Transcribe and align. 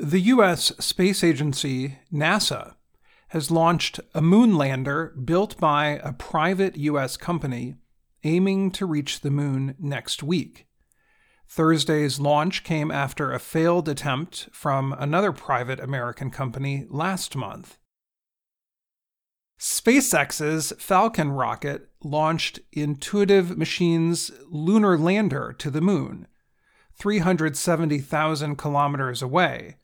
The 0.00 0.20
U.S. 0.20 0.72
space 0.78 1.24
agency, 1.24 1.98
NASA, 2.12 2.76
has 3.30 3.50
launched 3.50 3.98
a 4.14 4.22
moon 4.22 4.56
lander 4.56 5.12
built 5.24 5.58
by 5.58 6.00
a 6.04 6.12
private 6.12 6.76
U.S. 6.76 7.16
company 7.16 7.74
aiming 8.22 8.70
to 8.72 8.86
reach 8.86 9.20
the 9.20 9.30
moon 9.32 9.74
next 9.76 10.22
week. 10.22 10.68
Thursday's 11.48 12.20
launch 12.20 12.62
came 12.62 12.92
after 12.92 13.32
a 13.32 13.40
failed 13.40 13.88
attempt 13.88 14.48
from 14.52 14.94
another 15.00 15.32
private 15.32 15.80
American 15.80 16.30
company 16.30 16.86
last 16.88 17.34
month. 17.34 17.76
SpaceX's 19.58 20.72
Falcon 20.78 21.32
rocket 21.32 21.88
launched 22.04 22.60
Intuitive 22.72 23.58
Machines' 23.58 24.30
lunar 24.48 24.96
lander 24.96 25.52
to 25.58 25.72
the 25.72 25.80
moon, 25.80 26.28
370,000 26.94 28.54
kilometers 28.56 29.22
away, 29.22 29.74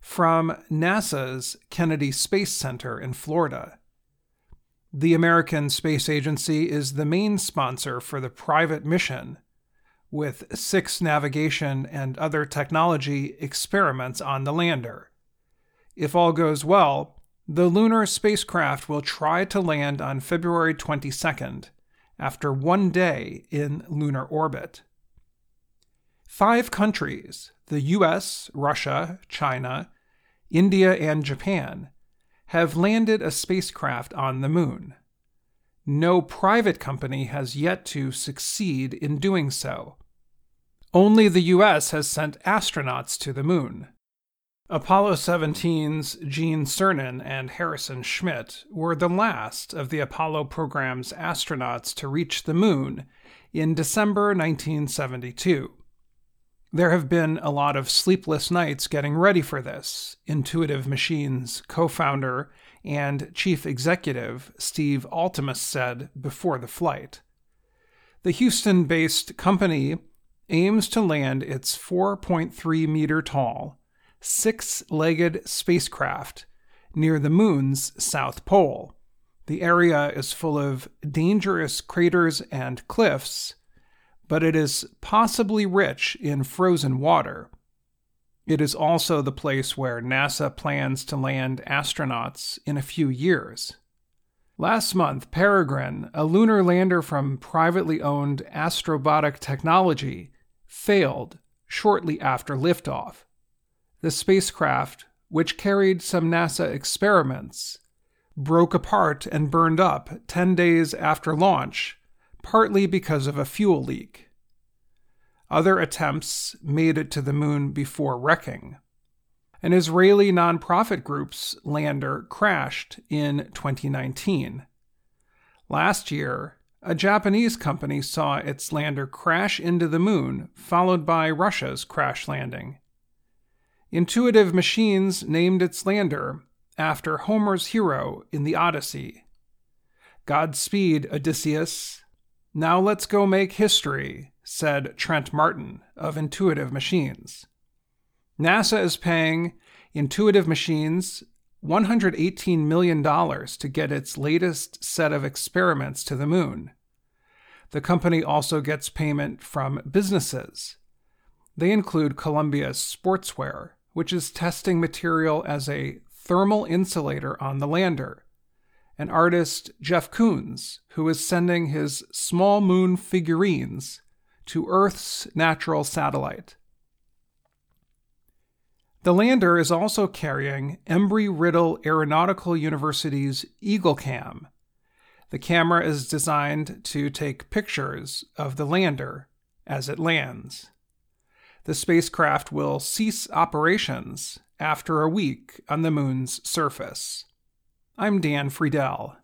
from 0.00 0.56
NASA's 0.70 1.56
Kennedy 1.68 2.10
Space 2.10 2.52
Center 2.52 2.98
in 2.98 3.12
Florida. 3.12 3.78
The 4.92 5.14
American 5.14 5.70
Space 5.70 6.08
Agency 6.08 6.70
is 6.70 6.94
the 6.94 7.04
main 7.04 7.38
sponsor 7.38 8.00
for 8.00 8.20
the 8.20 8.30
private 8.30 8.84
mission, 8.84 9.38
with 10.10 10.56
six 10.58 11.00
navigation 11.00 11.86
and 11.86 12.18
other 12.18 12.44
technology 12.44 13.36
experiments 13.38 14.20
on 14.20 14.44
the 14.44 14.52
lander. 14.52 15.10
If 15.94 16.16
all 16.16 16.32
goes 16.32 16.64
well, 16.64 17.22
the 17.46 17.66
lunar 17.66 18.06
spacecraft 18.06 18.88
will 18.88 19.02
try 19.02 19.44
to 19.44 19.60
land 19.60 20.00
on 20.00 20.20
February 20.20 20.74
22nd, 20.74 21.68
after 22.18 22.52
one 22.52 22.90
day 22.90 23.44
in 23.50 23.84
lunar 23.88 24.24
orbit. 24.24 24.82
Five 26.28 26.70
countries, 26.70 27.52
the 27.70 27.80
US, 27.80 28.50
Russia, 28.52 29.18
China, 29.28 29.90
India, 30.50 30.92
and 30.92 31.24
Japan, 31.24 31.88
have 32.46 32.76
landed 32.76 33.22
a 33.22 33.30
spacecraft 33.30 34.12
on 34.14 34.40
the 34.40 34.48
moon. 34.48 34.94
No 35.86 36.20
private 36.20 36.78
company 36.78 37.24
has 37.26 37.56
yet 37.56 37.84
to 37.86 38.12
succeed 38.12 38.92
in 38.92 39.18
doing 39.18 39.50
so. 39.50 39.96
Only 40.92 41.28
the 41.28 41.42
US 41.54 41.92
has 41.92 42.08
sent 42.08 42.42
astronauts 42.42 43.16
to 43.20 43.32
the 43.32 43.44
moon. 43.44 43.88
Apollo 44.68 45.14
17's 45.14 46.16
Gene 46.26 46.64
Cernan 46.64 47.20
and 47.24 47.50
Harrison 47.50 48.02
Schmitt 48.02 48.64
were 48.70 48.96
the 48.96 49.08
last 49.08 49.72
of 49.72 49.88
the 49.88 50.00
Apollo 50.00 50.44
program's 50.44 51.12
astronauts 51.12 51.94
to 51.94 52.08
reach 52.08 52.42
the 52.42 52.54
moon 52.54 53.06
in 53.52 53.74
December 53.74 54.28
1972. 54.28 55.72
There 56.72 56.90
have 56.90 57.08
been 57.08 57.40
a 57.42 57.50
lot 57.50 57.74
of 57.76 57.90
sleepless 57.90 58.48
nights 58.48 58.86
getting 58.86 59.16
ready 59.16 59.42
for 59.42 59.60
this, 59.60 60.16
Intuitive 60.26 60.86
Machines 60.86 61.62
co 61.66 61.88
founder 61.88 62.52
and 62.84 63.32
chief 63.34 63.66
executive 63.66 64.52
Steve 64.56 65.04
Altemus 65.10 65.56
said 65.56 66.10
before 66.18 66.58
the 66.58 66.68
flight. 66.68 67.22
The 68.22 68.30
Houston 68.30 68.84
based 68.84 69.36
company 69.36 69.98
aims 70.48 70.88
to 70.90 71.00
land 71.00 71.42
its 71.42 71.76
4.3 71.76 72.86
meter 72.86 73.20
tall, 73.20 73.80
six 74.20 74.84
legged 74.90 75.48
spacecraft 75.48 76.46
near 76.94 77.18
the 77.18 77.30
moon's 77.30 77.92
south 78.02 78.44
pole. 78.44 78.94
The 79.46 79.62
area 79.62 80.10
is 80.10 80.32
full 80.32 80.56
of 80.56 80.88
dangerous 81.08 81.80
craters 81.80 82.40
and 82.52 82.86
cliffs, 82.86 83.56
but 84.30 84.44
it 84.44 84.54
is 84.54 84.86
possibly 85.00 85.66
rich 85.66 86.16
in 86.20 86.44
frozen 86.44 87.00
water. 87.00 87.50
It 88.46 88.60
is 88.60 88.76
also 88.76 89.20
the 89.20 89.32
place 89.32 89.76
where 89.76 90.00
NASA 90.00 90.56
plans 90.56 91.04
to 91.06 91.16
land 91.16 91.60
astronauts 91.66 92.56
in 92.64 92.76
a 92.76 92.82
few 92.82 93.08
years. 93.08 93.74
Last 94.56 94.94
month, 94.94 95.32
Peregrine, 95.32 96.10
a 96.14 96.24
lunar 96.24 96.62
lander 96.62 97.02
from 97.02 97.38
privately 97.38 98.00
owned 98.00 98.44
Astrobotic 98.54 99.40
Technology, 99.40 100.30
failed 100.64 101.38
shortly 101.66 102.20
after 102.20 102.54
liftoff. 102.54 103.24
The 104.00 104.12
spacecraft, 104.12 105.06
which 105.28 105.58
carried 105.58 106.02
some 106.02 106.30
NASA 106.30 106.72
experiments, 106.72 107.80
broke 108.36 108.74
apart 108.74 109.26
and 109.26 109.50
burned 109.50 109.80
up 109.80 110.08
10 110.28 110.54
days 110.54 110.94
after 110.94 111.34
launch, 111.34 111.98
partly 112.42 112.86
because 112.86 113.26
of 113.26 113.36
a 113.36 113.44
fuel 113.44 113.82
leak. 113.84 114.29
Other 115.50 115.78
attempts 115.78 116.54
made 116.62 116.96
it 116.96 117.10
to 117.10 117.22
the 117.22 117.32
moon 117.32 117.72
before 117.72 118.18
wrecking. 118.18 118.76
An 119.62 119.72
Israeli 119.72 120.32
nonprofit 120.32 121.02
group's 121.02 121.56
lander 121.64 122.26
crashed 122.28 123.00
in 123.10 123.50
2019. 123.52 124.64
Last 125.68 126.10
year, 126.10 126.56
a 126.82 126.94
Japanese 126.94 127.56
company 127.56 128.00
saw 128.00 128.36
its 128.36 128.72
lander 128.72 129.06
crash 129.06 129.60
into 129.60 129.86
the 129.86 129.98
moon, 129.98 130.48
followed 130.54 131.04
by 131.04 131.30
Russia's 131.30 131.84
crash 131.84 132.26
landing. 132.26 132.78
Intuitive 133.90 134.54
Machines 134.54 135.24
named 135.24 135.62
its 135.62 135.84
lander 135.84 136.42
after 136.78 137.18
Homer's 137.18 137.66
hero 137.66 138.22
in 138.32 138.44
the 138.44 138.54
Odyssey. 138.54 139.24
Godspeed, 140.24 141.06
Odysseus. 141.12 142.02
Now 142.54 142.80
let's 142.80 143.04
go 143.04 143.26
make 143.26 143.52
history, 143.52 144.32
said 144.52 144.96
Trent 144.96 145.32
Martin 145.32 145.80
of 145.96 146.16
Intuitive 146.16 146.72
Machines. 146.72 147.46
NASA 148.36 148.82
is 148.82 148.96
paying 148.96 149.52
Intuitive 149.94 150.48
Machines 150.48 151.22
$118 151.64 152.58
million 152.58 153.00
to 153.00 153.68
get 153.68 153.92
its 153.92 154.18
latest 154.18 154.82
set 154.82 155.12
of 155.12 155.24
experiments 155.24 156.02
to 156.02 156.16
the 156.16 156.26
moon. 156.26 156.72
The 157.70 157.80
company 157.80 158.24
also 158.24 158.60
gets 158.60 158.88
payment 158.88 159.40
from 159.40 159.82
businesses. 159.88 160.78
They 161.56 161.70
include 161.70 162.16
Columbia 162.16 162.70
Sportswear, 162.70 163.70
which 163.92 164.12
is 164.12 164.32
testing 164.32 164.80
material 164.80 165.44
as 165.46 165.68
a 165.68 166.00
thermal 166.12 166.64
insulator 166.64 167.40
on 167.40 167.58
the 167.58 167.68
lander, 167.68 168.24
and 168.98 169.12
artist 169.12 169.70
Jeff 169.80 170.10
Koons, 170.10 170.80
who 170.94 171.08
is 171.08 171.24
sending 171.24 171.66
his 171.66 172.02
small 172.10 172.60
moon 172.60 172.96
figurines 172.96 174.02
to 174.50 174.66
Earth's 174.68 175.28
natural 175.32 175.84
satellite. 175.84 176.56
The 179.04 179.14
lander 179.14 179.56
is 179.56 179.70
also 179.70 180.08
carrying 180.08 180.78
Embry 180.88 181.28
Riddle 181.32 181.78
Aeronautical 181.86 182.56
University's 182.56 183.46
EagleCam. 183.62 184.46
The 185.30 185.38
camera 185.38 185.86
is 185.86 186.08
designed 186.08 186.80
to 186.86 187.10
take 187.10 187.50
pictures 187.50 188.24
of 188.36 188.56
the 188.56 188.66
lander 188.66 189.28
as 189.68 189.88
it 189.88 190.00
lands. 190.00 190.70
The 191.62 191.74
spacecraft 191.74 192.50
will 192.50 192.80
cease 192.80 193.30
operations 193.30 194.40
after 194.58 195.02
a 195.02 195.08
week 195.08 195.60
on 195.68 195.82
the 195.82 195.92
moon's 195.92 196.40
surface. 196.48 197.24
I'm 197.96 198.20
Dan 198.20 198.50
Friedell. 198.50 199.16